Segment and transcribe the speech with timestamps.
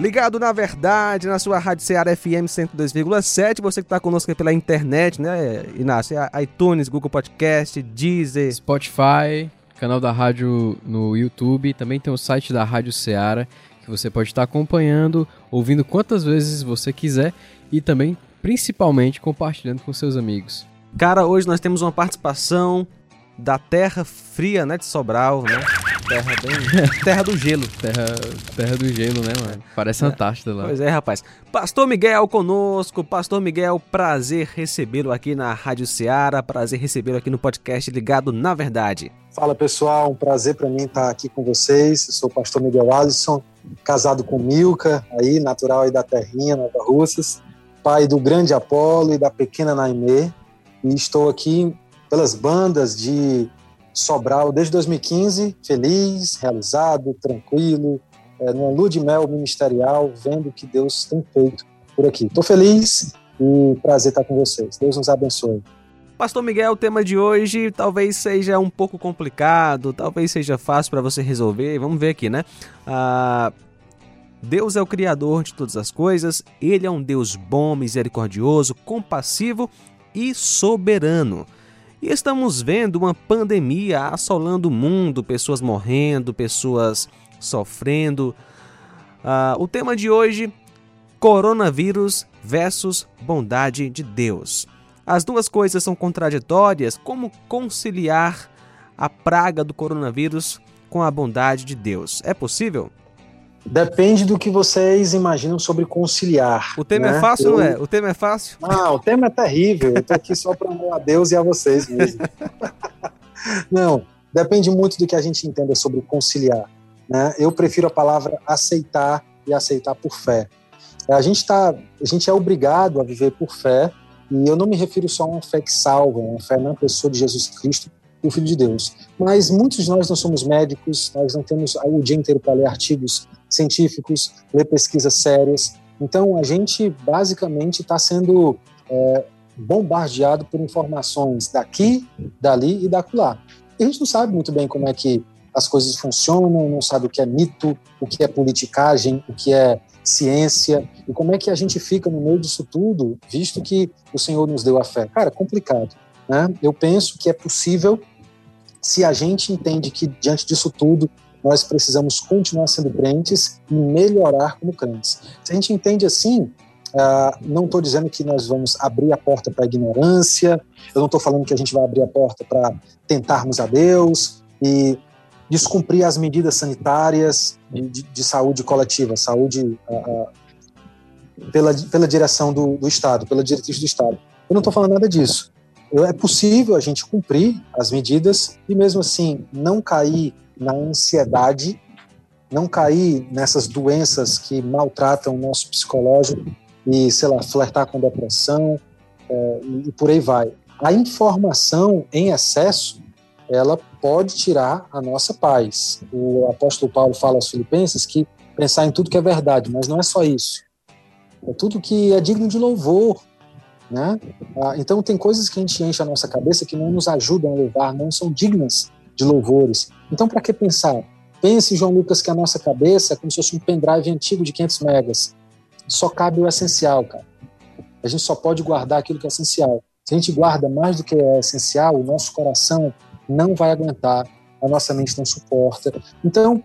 [0.00, 3.60] Ligado na verdade, na sua Rádio Ceará FM 102,7.
[3.60, 6.16] Você que está conosco pela internet, né, Inácio?
[6.40, 9.50] iTunes, Google Podcast, Deezer, Spotify,
[9.80, 11.74] canal da rádio no YouTube.
[11.74, 13.44] Também tem o site da Rádio Ceará
[13.82, 17.34] que você pode estar acompanhando, ouvindo quantas vezes você quiser
[17.72, 20.64] e também, principalmente, compartilhando com seus amigos.
[20.96, 22.86] Cara, hoje nós temos uma participação
[23.38, 25.60] da terra fria, né, de Sobral, né?
[26.08, 26.90] Terra bem.
[27.04, 27.68] terra do gelo.
[27.68, 28.06] Terra,
[28.56, 29.62] terra do gelo, né, mano?
[29.76, 30.08] Parece é.
[30.08, 30.64] Antártida lá.
[30.64, 31.22] Pois é, rapaz.
[31.52, 33.04] Pastor Miguel conosco.
[33.04, 36.42] Pastor Miguel, prazer recebê-lo aqui na Rádio Ceará.
[36.42, 39.12] Prazer recebê-lo aqui no podcast Ligado na Verdade.
[39.32, 42.08] Fala pessoal, um prazer para mim estar aqui com vocês.
[42.08, 43.42] Eu sou o pastor Miguel Alisson,
[43.84, 47.40] casado com Milka, aí, natural aí da Terrinha, Nova Russas,
[47.84, 50.32] pai do grande Apolo e da pequena Naimê.
[50.82, 51.76] E estou aqui
[52.08, 53.48] pelas bandas de
[53.92, 58.00] Sobral desde 2015, feliz, realizado, tranquilo,
[58.40, 61.64] é, numa lua de mel ministerial, vendo o que Deus tem feito
[61.96, 62.26] por aqui.
[62.26, 64.76] Estou feliz e prazer estar com vocês.
[64.78, 65.62] Deus nos abençoe.
[66.16, 71.00] Pastor Miguel, o tema de hoje talvez seja um pouco complicado, talvez seja fácil para
[71.00, 71.78] você resolver.
[71.78, 72.44] Vamos ver aqui, né?
[72.86, 73.52] Ah,
[74.42, 79.68] Deus é o Criador de todas as coisas, Ele é um Deus bom, misericordioso, compassivo
[80.14, 81.46] e soberano.
[82.00, 87.08] E estamos vendo uma pandemia assolando o mundo, pessoas morrendo, pessoas
[87.40, 88.34] sofrendo.
[89.18, 90.52] Uh, o tema de hoje:
[91.18, 94.66] coronavírus versus bondade de Deus.
[95.04, 97.00] As duas coisas são contraditórias.
[97.02, 98.48] Como conciliar
[98.96, 102.22] a praga do coronavírus com a bondade de Deus?
[102.24, 102.92] É possível?
[103.70, 106.74] Depende do que vocês imaginam sobre conciliar.
[106.78, 107.18] O tema é né?
[107.18, 107.52] é fácil, Eu...
[107.52, 107.78] não é?
[107.78, 108.56] O tema é fácil?
[108.62, 109.92] Ah, o tema é terrível.
[109.94, 112.20] Eu tô aqui só para amar a Deus e a vocês mesmo.
[113.70, 114.02] não,
[114.32, 116.64] depende muito do que a gente entenda sobre conciliar.
[117.08, 117.34] Né?
[117.38, 120.48] Eu prefiro a palavra aceitar e aceitar por fé.
[121.08, 123.90] A gente, tá, a gente é obrigado a viver por fé,
[124.30, 127.10] e eu não me refiro só a uma fé que salva, uma fé na pessoa
[127.10, 127.90] de Jesus Cristo,
[128.22, 128.94] o Filho de Deus.
[129.18, 132.66] Mas muitos de nós não somos médicos, nós não temos o dia inteiro para ler
[132.66, 135.74] artigos científicos, ler pesquisas sérias.
[136.00, 138.58] Então, a gente basicamente está sendo
[138.90, 139.24] é,
[139.56, 142.08] bombardeado por informações daqui,
[142.40, 143.38] dali e daquela.
[143.78, 147.06] E a gente não sabe muito bem como é que as coisas funcionam, não sabe
[147.06, 151.38] o que é mito, o que é politicagem, o que é ciência, e como é
[151.38, 154.84] que a gente fica no meio disso tudo, visto que o Senhor nos deu a
[154.84, 155.06] fé.
[155.06, 155.94] Cara, complicado.
[156.28, 156.48] Né?
[156.62, 158.00] Eu penso que é possível
[158.80, 161.10] se a gente entende que, diante disso tudo,
[161.42, 165.20] nós precisamos continuar sendo crentes e melhorar como crentes.
[165.44, 166.50] Se a gente entende assim,
[166.88, 170.58] Uh, não estou dizendo que nós vamos abrir a porta para a ignorância,
[170.94, 172.74] eu não estou falando que a gente vai abrir a porta para
[173.06, 174.98] tentarmos a Deus e
[175.50, 182.78] descumprir as medidas sanitárias de, de saúde coletiva, saúde uh, uh, pela, pela direção do,
[182.78, 184.18] do Estado, pela diretriz do Estado.
[184.48, 185.52] Eu não estou falando nada disso
[185.92, 191.80] é possível a gente cumprir as medidas e mesmo assim não cair na ansiedade,
[192.50, 196.44] não cair nessas doenças que maltratam o nosso psicológico
[196.86, 198.80] e, sei lá, flertar com depressão
[199.28, 200.50] é, e por aí vai.
[200.82, 203.02] A informação em excesso,
[203.48, 206.02] ela pode tirar a nossa paz.
[206.12, 208.26] O apóstolo Paulo fala aos filipenses que
[208.56, 210.62] pensar em tudo que é verdade, mas não é só isso.
[211.46, 213.22] É tudo que é digno de louvor,
[213.90, 214.18] né?
[214.60, 217.52] Ah, então, tem coisas que a gente enche a nossa cabeça que não nos ajudam
[217.52, 219.90] a louvar, não são dignas de louvores.
[220.12, 221.02] Então, para que pensar?
[221.42, 224.52] Pense, João Lucas, que a nossa cabeça é como se fosse um pendrive antigo de
[224.52, 225.34] 500 megas.
[225.88, 227.26] Só cabe o essencial, cara.
[228.02, 229.82] A gente só pode guardar aquilo que é essencial.
[230.04, 232.94] Se a gente guarda mais do que é essencial, o nosso coração
[233.28, 234.26] não vai aguentar,
[234.62, 235.92] a nossa mente não suporta.
[236.24, 236.62] Então,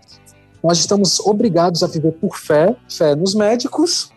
[0.62, 4.10] nós estamos obrigados a viver por fé, fé nos médicos,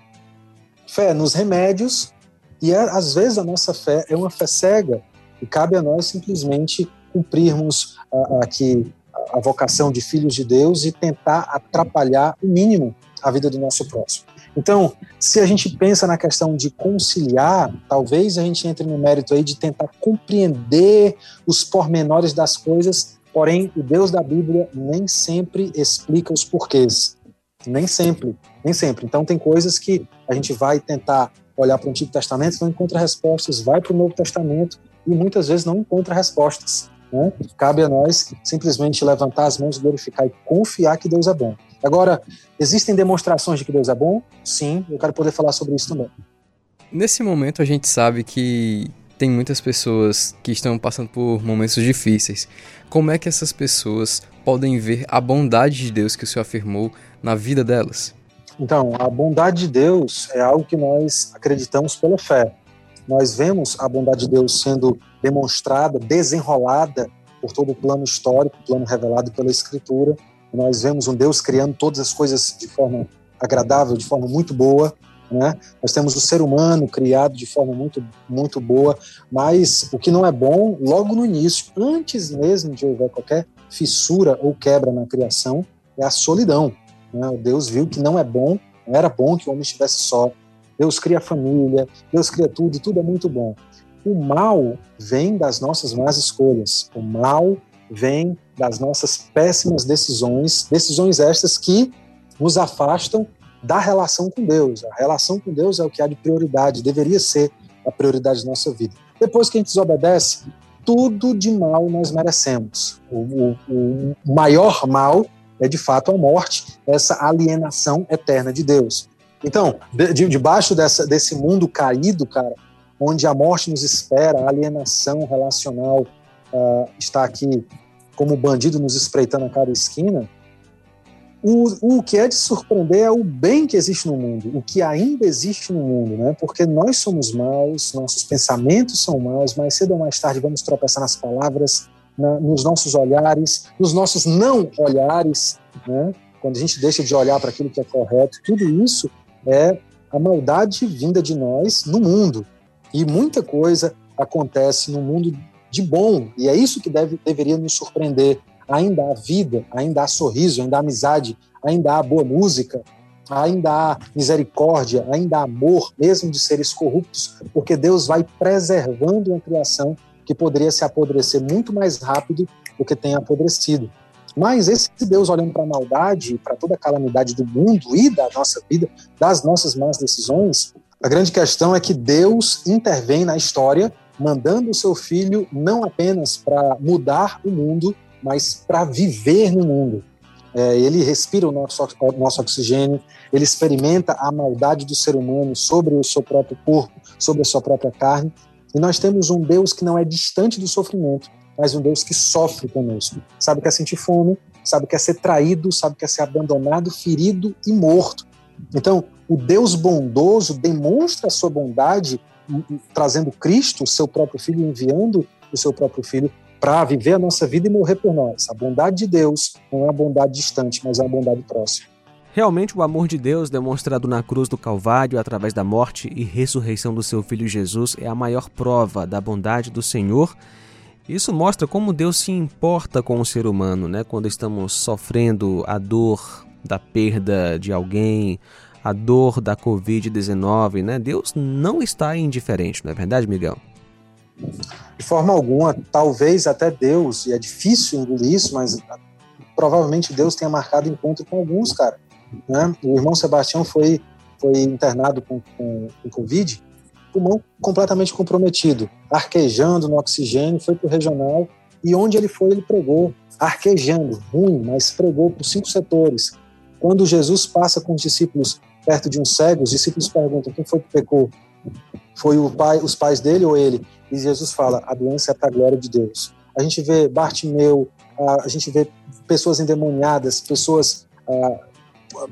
[0.87, 2.13] fé nos remédios
[2.61, 5.01] e às vezes a nossa fé é uma fé cega
[5.41, 7.97] e cabe a nós simplesmente cumprirmos
[8.41, 8.93] aqui
[9.31, 13.87] a vocação de filhos de Deus e tentar atrapalhar o mínimo a vida do nosso
[13.87, 14.25] próximo.
[14.55, 19.33] Então, se a gente pensa na questão de conciliar, talvez a gente entre no mérito
[19.33, 21.15] aí de tentar compreender
[21.45, 27.17] os pormenores das coisas, porém o Deus da Bíblia nem sempre explica os porquês.
[27.65, 29.05] Nem sempre, nem sempre.
[29.05, 32.99] Então tem coisas que a gente vai tentar olhar para o Antigo Testamento, não encontra
[32.99, 36.89] respostas, vai para o Novo Testamento e muitas vezes não encontra respostas.
[37.11, 37.31] Né?
[37.57, 41.55] Cabe a nós simplesmente levantar as mãos, glorificar e confiar que Deus é bom.
[41.83, 42.21] Agora,
[42.59, 44.21] existem demonstrações de que Deus é bom?
[44.43, 46.09] Sim, eu quero poder falar sobre isso também.
[46.91, 52.47] Nesse momento, a gente sabe que tem muitas pessoas que estão passando por momentos difíceis.
[52.89, 56.91] Como é que essas pessoas podem ver a bondade de Deus que o Senhor afirmou
[57.21, 58.13] na vida delas?
[58.59, 62.53] Então, a bondade de Deus é algo que nós acreditamos pela fé.
[63.07, 67.09] Nós vemos a bondade de Deus sendo demonstrada, desenrolada
[67.41, 70.15] por todo o plano histórico, plano revelado pela Escritura.
[70.53, 73.07] Nós vemos um Deus criando todas as coisas de forma
[73.39, 74.93] agradável, de forma muito boa.
[75.29, 75.53] Né?
[75.81, 78.97] Nós temos o ser humano criado de forma muito, muito boa,
[79.31, 84.37] mas o que não é bom, logo no início, antes mesmo de houver qualquer fissura
[84.41, 85.65] ou quebra na criação,
[85.97, 86.71] é a solidão.
[87.13, 87.29] Né?
[87.41, 88.57] Deus viu que não é bom,
[88.87, 90.31] não era bom que o homem estivesse só.
[90.77, 93.55] Deus cria família, Deus cria tudo, tudo é muito bom.
[94.05, 96.89] O mal vem das nossas más escolhas.
[96.95, 97.57] O mal
[97.89, 101.91] vem das nossas péssimas decisões, decisões estas que
[102.39, 103.27] nos afastam
[103.61, 104.83] da relação com Deus.
[104.85, 107.51] A relação com Deus é o que há de prioridade, deveria ser
[107.85, 108.93] a prioridade da nossa vida.
[109.19, 110.45] Depois que a gente desobedece,
[110.85, 113.01] tudo de mal nós merecemos.
[113.11, 115.25] O, o, o maior mal
[115.59, 119.09] é de fato a morte, essa alienação eterna de Deus.
[119.43, 122.53] Então, de, debaixo dessa, desse mundo caído, cara,
[122.99, 126.05] onde a morte nos espera, a alienação relacional
[126.51, 127.65] uh, está aqui
[128.15, 130.27] como bandido nos espreitando a cada esquina,
[131.43, 134.81] o, o que é de surpreender é o bem que existe no mundo, o que
[134.81, 136.35] ainda existe no mundo, né?
[136.39, 140.99] Porque nós somos maus, nossos pensamentos são maus, mais cedo ou mais tarde vamos tropeçar
[140.99, 141.87] nas palavras,
[142.17, 146.11] na, nos nossos olhares, nos nossos não olhares, né?
[146.41, 149.09] quando a gente deixa de olhar para aquilo que é correto, tudo isso
[149.47, 149.79] é
[150.11, 152.45] a maldade vinda de nós no mundo.
[152.93, 155.37] E muita coisa acontece no mundo
[155.69, 158.39] de bom, e é isso que deve, deveria nos surpreender.
[158.67, 162.81] Ainda há vida, ainda há sorriso, ainda há amizade, ainda há boa música,
[163.29, 169.41] ainda há misericórdia, ainda há amor, mesmo de seres corruptos, porque Deus vai preservando uma
[169.41, 169.95] criação
[170.25, 172.47] que poderia se apodrecer muito mais rápido
[172.77, 173.89] do que tem apodrecido.
[174.37, 178.29] Mas esse Deus olhando para a maldade, para toda a calamidade do mundo e da
[178.35, 178.87] nossa vida,
[179.19, 184.75] das nossas más decisões, a grande questão é que Deus intervém na história, mandando o
[184.75, 190.03] seu filho não apenas para mudar o mundo, mas para viver no mundo.
[190.53, 192.99] É, ele respira o nosso, o nosso oxigênio,
[193.31, 197.61] ele experimenta a maldade do ser humano sobre o seu próprio corpo, sobre a sua
[197.61, 198.31] própria carne,
[198.73, 202.13] e nós temos um Deus que não é distante do sofrimento, mas um Deus que
[202.13, 203.21] sofre conosco.
[203.39, 206.91] Sabe que é sentir fome, sabe que é ser traído, sabe que é ser abandonado,
[206.91, 208.27] ferido e morto.
[208.73, 212.19] Então, o Deus bondoso demonstra a sua bondade
[212.93, 217.45] trazendo Cristo, o seu próprio filho, enviando o seu próprio filho para viver a nossa
[217.45, 218.49] vida e morrer por nós.
[218.49, 221.87] A bondade de Deus não é uma bondade distante, mas é uma bondade próxima.
[222.33, 226.93] Realmente, o amor de Deus, demonstrado na cruz do Calvário através da morte e ressurreição
[226.93, 230.35] do seu Filho Jesus, é a maior prova da bondade do Senhor.
[231.07, 234.03] Isso mostra como Deus se importa com o ser humano, né?
[234.03, 238.39] Quando estamos sofrendo a dor da perda de alguém,
[238.83, 240.99] a dor da Covid-19, né?
[240.99, 243.57] Deus não está indiferente, não é verdade, Miguel?
[244.97, 248.77] De forma alguma, talvez até Deus, e é difícil engolir isso, mas
[249.55, 251.97] provavelmente Deus tenha marcado encontro com alguns, cara
[252.47, 252.75] né?
[252.83, 254.01] O irmão Sebastião foi,
[254.39, 256.61] foi internado com, com, com Covid,
[257.11, 261.47] pulmão completamente comprometido, arquejando no oxigênio, foi para o regional
[261.83, 266.33] e onde ele foi, ele pregou, arquejando, ruim, mas pregou os cinco setores.
[266.79, 270.79] Quando Jesus passa com os discípulos perto de um cego, os discípulos perguntam quem foi
[270.79, 271.29] que pecou?
[272.15, 273.85] Foi o pai, os pais dele ou ele?
[274.11, 276.33] E Jesus fala: a doença é para a glória de Deus.
[276.57, 277.89] A gente vê Bartimeu,
[278.43, 278.87] a gente vê
[279.27, 281.59] pessoas endemoniadas, pessoas ah,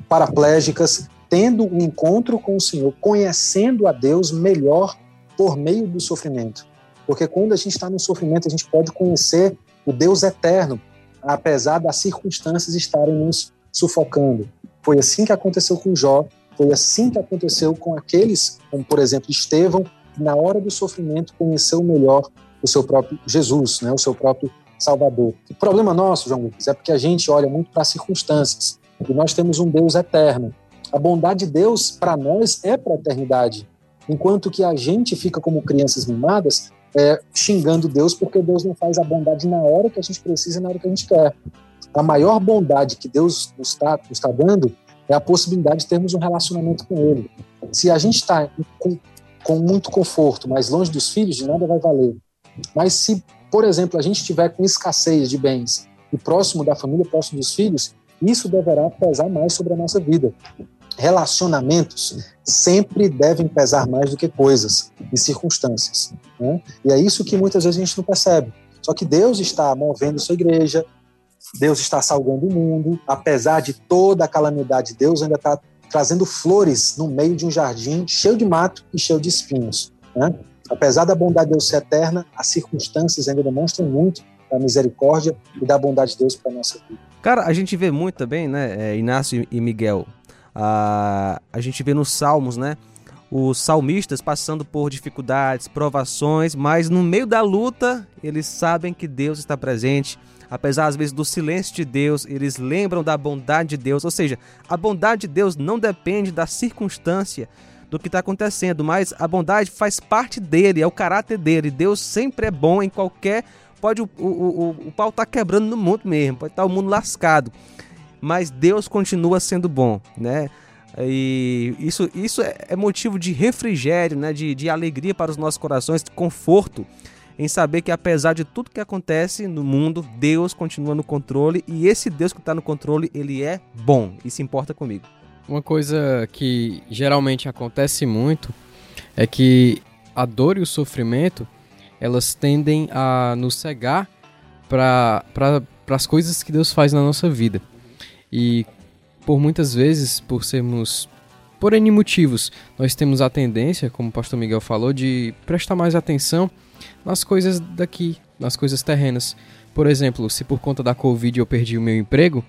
[0.08, 4.96] paraplégicas tendo um encontro com o Senhor, conhecendo a Deus melhor
[5.36, 6.66] por meio do sofrimento.
[7.06, 10.80] Porque quando a gente está no sofrimento, a gente pode conhecer o Deus eterno,
[11.22, 14.48] apesar das circunstâncias estarem nos sufocando.
[14.82, 19.30] Foi assim que aconteceu com Jó, foi assim que aconteceu com aqueles, como por exemplo
[19.30, 22.28] Estevão, que na hora do sofrimento conheceu melhor
[22.62, 25.34] o seu próprio Jesus, né, o seu próprio Salvador.
[25.50, 28.78] O problema nosso, João Lucas, é porque a gente olha muito para as circunstâncias.
[29.06, 30.54] E nós temos um Deus eterno.
[30.92, 33.68] A bondade de Deus para nós é para a eternidade.
[34.08, 38.98] Enquanto que a gente fica como crianças mimadas, é, xingando Deus porque Deus não faz
[38.98, 41.34] a bondade na hora que a gente precisa, na hora que a gente quer.
[41.92, 44.74] A maior bondade que Deus nos está nos tá dando
[45.08, 47.30] é a possibilidade de termos um relacionamento com Ele.
[47.72, 48.98] Se a gente está com,
[49.44, 52.16] com muito conforto, mas longe dos filhos, de nada vai valer.
[52.74, 57.04] Mas se, por exemplo, a gente estiver com escassez de bens e próximo da família,
[57.04, 60.32] próximo dos filhos, isso deverá pesar mais sobre a nossa vida.
[60.96, 66.14] Relacionamentos sempre devem pesar mais do que coisas e circunstâncias.
[66.40, 66.62] Né?
[66.84, 68.52] E é isso que muitas vezes a gente não percebe.
[68.80, 70.84] Só que Deus está movendo sua igreja,
[71.58, 75.58] Deus está salvando o mundo, apesar de toda a calamidade, Deus ainda está
[75.90, 79.92] trazendo flores no meio de um jardim cheio de mato e cheio de espinhos.
[80.14, 80.34] Né?
[80.70, 85.64] Apesar da bondade de Deus ser eterna, as circunstâncias ainda demonstram muito da misericórdia e
[85.64, 87.00] da bondade de Deus para nossa vida.
[87.22, 90.06] Cara, a gente vê muito também, né, é, Inácio e Miguel,
[90.58, 92.78] a, a gente vê nos Salmos, né,
[93.30, 99.38] os salmistas passando por dificuldades, provações, mas no meio da luta eles sabem que Deus
[99.38, 100.18] está presente.
[100.48, 104.04] Apesar às vezes do silêncio de Deus, eles lembram da bondade de Deus.
[104.04, 107.48] Ou seja, a bondade de Deus não depende da circunstância
[107.90, 111.70] do que está acontecendo, mas a bondade faz parte dele, é o caráter dele.
[111.70, 113.44] Deus sempre é bom em qualquer.
[113.80, 116.70] Pode o, o, o, o pau tá quebrando no mundo mesmo, pode estar tá o
[116.70, 117.52] mundo lascado,
[118.20, 120.48] mas Deus continua sendo bom, né?
[120.98, 124.32] E isso, isso é, é motivo de refrigério, né?
[124.32, 126.86] de, de alegria para os nossos corações, de conforto
[127.38, 131.86] em saber que apesar de tudo que acontece no mundo, Deus continua no controle e
[131.86, 135.04] esse Deus que está no controle, ele é bom e se importa comigo.
[135.46, 138.52] Uma coisa que geralmente acontece muito
[139.14, 139.82] é que
[140.14, 141.46] a dor e o sofrimento
[142.00, 144.08] elas tendem a nos cegar
[144.68, 145.22] para
[145.88, 147.60] as coisas que Deus faz na nossa vida.
[148.32, 148.66] E
[149.24, 151.08] por muitas vezes, por sermos
[151.58, 155.94] por N motivos, nós temos a tendência, como o pastor Miguel falou, de prestar mais
[155.94, 156.50] atenção
[157.04, 159.36] nas coisas daqui, nas coisas terrenas.
[159.74, 162.44] Por exemplo, se por conta da Covid eu perdi o meu emprego,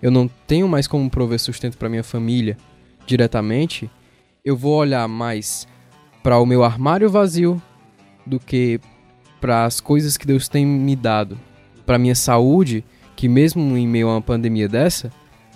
[0.00, 2.56] eu não tenho mais como prover sustento para minha família
[3.06, 3.90] diretamente,
[4.44, 5.66] eu vou olhar mais
[6.22, 7.60] para o meu armário vazio
[8.24, 8.80] do que
[9.40, 11.38] para as coisas que Deus tem me dado,
[11.84, 12.84] para minha saúde,
[13.16, 15.12] que mesmo em meio a uma pandemia dessa,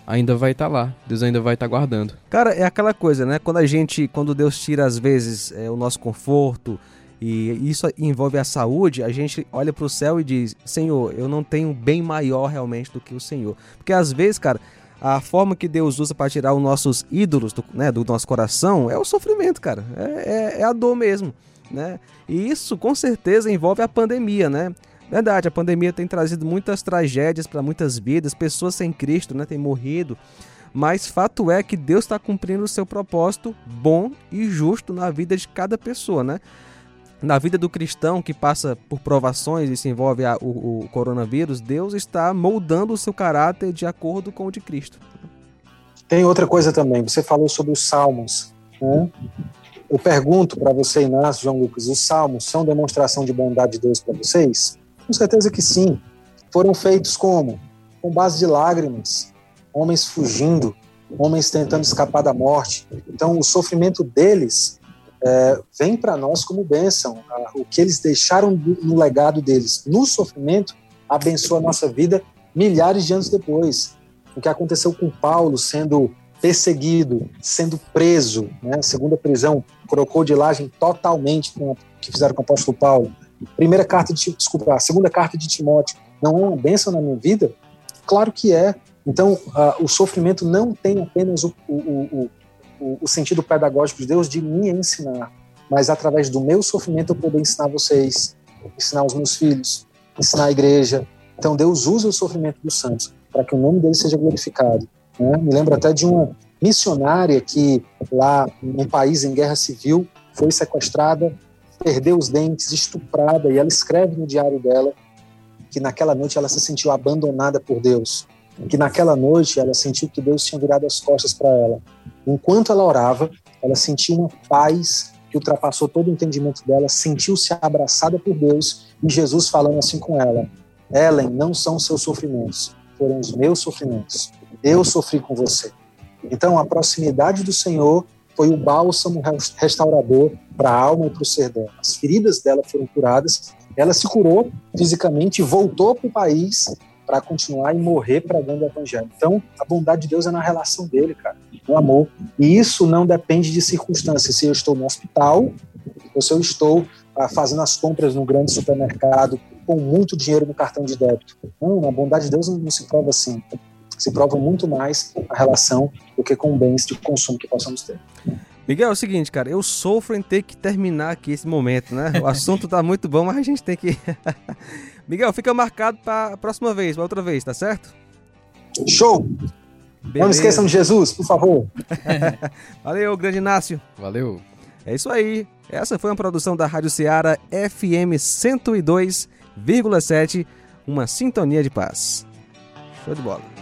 [0.06, 0.94] ainda vai estar tá lá.
[1.06, 2.14] Deus ainda vai estar tá guardando.
[2.30, 3.38] Cara, é aquela coisa, né?
[3.38, 6.78] Quando a gente, quando Deus tira às vezes é, o nosso conforto
[7.20, 11.28] e isso envolve a saúde, a gente olha para o céu e diz: Senhor, eu
[11.28, 13.56] não tenho bem maior realmente do que o Senhor.
[13.76, 14.60] Porque às vezes, cara,
[15.00, 18.90] a forma que Deus usa para tirar os nossos ídolos do, né, do nosso coração
[18.90, 19.84] é o sofrimento, cara.
[19.96, 21.34] É, é, é a dor mesmo.
[21.70, 21.98] Né?
[22.28, 24.72] E isso com certeza envolve a pandemia, né?
[25.10, 29.58] Verdade, a pandemia tem trazido muitas tragédias para muitas vidas, pessoas sem Cristo, né, têm
[29.58, 30.18] morrido.
[30.72, 35.36] Mas fato é que Deus está cumprindo o seu propósito bom e justo na vida
[35.36, 36.38] de cada pessoa, né?
[37.22, 41.62] Na vida do cristão que passa por provações e se envolve a, o, o coronavírus,
[41.62, 44.98] Deus está moldando o seu caráter de acordo com o de Cristo.
[46.06, 47.02] Tem outra coisa também.
[47.02, 48.52] Você falou sobre os salmos.
[48.80, 49.10] Né?
[49.88, 54.00] Eu pergunto para você, Inácio, João Lucas, os salmos são demonstração de bondade de Deus
[54.00, 54.78] para vocês?
[55.06, 56.00] Com certeza que sim.
[56.50, 57.60] Foram feitos como?
[58.02, 59.32] Com base de lágrimas,
[59.72, 60.74] homens fugindo,
[61.18, 62.86] homens tentando escapar da morte.
[63.08, 64.80] Então, o sofrimento deles
[65.24, 67.22] é, vem para nós como bênção.
[67.54, 68.50] O que eles deixaram
[68.82, 70.74] no legado deles no sofrimento
[71.08, 72.22] abençoa a nossa vida
[72.54, 73.94] milhares de anos depois.
[74.34, 76.10] O que aconteceu com Paulo sendo
[76.40, 78.82] perseguido, sendo preso, né?
[78.82, 83.12] segunda prisão, crocodilagem totalmente com que fizeram com o apóstolo Paulo
[83.56, 87.16] primeira carta de desculpa, a segunda carta de Timóteo não é uma bênção na minha
[87.16, 87.52] vida?
[88.06, 88.74] Claro que é.
[89.06, 92.30] Então, uh, o sofrimento não tem apenas o, o,
[92.80, 95.30] o, o, sentido pedagógico de Deus de me ensinar,
[95.70, 98.36] mas através do meu sofrimento eu poder ensinar vocês,
[98.76, 99.86] ensinar os meus filhos,
[100.18, 101.06] ensinar a igreja.
[101.38, 104.88] Então, Deus usa o sofrimento dos santos para que o nome dele seja glorificado.
[105.20, 105.36] Né?
[105.36, 111.36] Me lembro até de uma missionária que lá num país em guerra civil foi sequestrada
[111.86, 114.92] perdeu os dentes, estuprada, e ela escreve no diário dela
[115.70, 118.26] que naquela noite ela se sentiu abandonada por Deus,
[118.68, 121.80] que naquela noite ela sentiu que Deus tinha virado as costas para ela.
[122.26, 123.30] Enquanto ela orava,
[123.62, 129.08] ela sentiu uma paz que ultrapassou todo o entendimento dela, sentiu-se abraçada por Deus e
[129.08, 130.50] Jesus falando assim com ela:
[130.92, 134.32] Ellen, não são seus sofrimentos, foram os meus sofrimentos.
[134.60, 135.70] Eu sofri com você.
[136.24, 138.04] Então, a proximidade do Senhor
[138.36, 139.22] foi o bálsamo
[139.56, 141.70] restaurador para a alma e para o ser dela.
[141.80, 146.74] As feridas dela foram curadas, ela se curou fisicamente voltou para o país
[147.06, 149.08] para continuar e morrer pregando o evangelho.
[149.16, 152.08] Então, a bondade de Deus é na relação dele, cara, no amor.
[152.38, 154.36] E isso não depende de circunstâncias.
[154.36, 155.52] Se eu estou no hospital,
[156.14, 160.54] ou se eu estou ah, fazendo as compras no grande supermercado com muito dinheiro no
[160.54, 161.36] cartão de débito.
[161.60, 163.42] Não, a bondade de Deus não, não se prova assim
[163.98, 167.98] se prova muito mais a relação do que com bens de consumo que possamos ter.
[168.66, 172.14] Miguel, é o seguinte, cara, eu sofro em ter que terminar aqui esse momento, né?
[172.20, 173.96] O assunto tá muito bom, mas a gente tem que.
[175.06, 177.94] Miguel, fica marcado para a próxima vez, para outra vez, tá certo?
[178.88, 179.22] Show!
[180.02, 180.24] Beleza.
[180.24, 181.68] Não esqueçam de Jesus, por favor.
[182.82, 183.80] Valeu, grande Inácio.
[183.96, 184.42] Valeu.
[184.84, 185.46] É isso aí.
[185.68, 190.46] Essa foi uma produção da Rádio Ceará FM 102,7,
[190.86, 192.26] uma sintonia de paz.
[193.04, 193.55] Show de bola.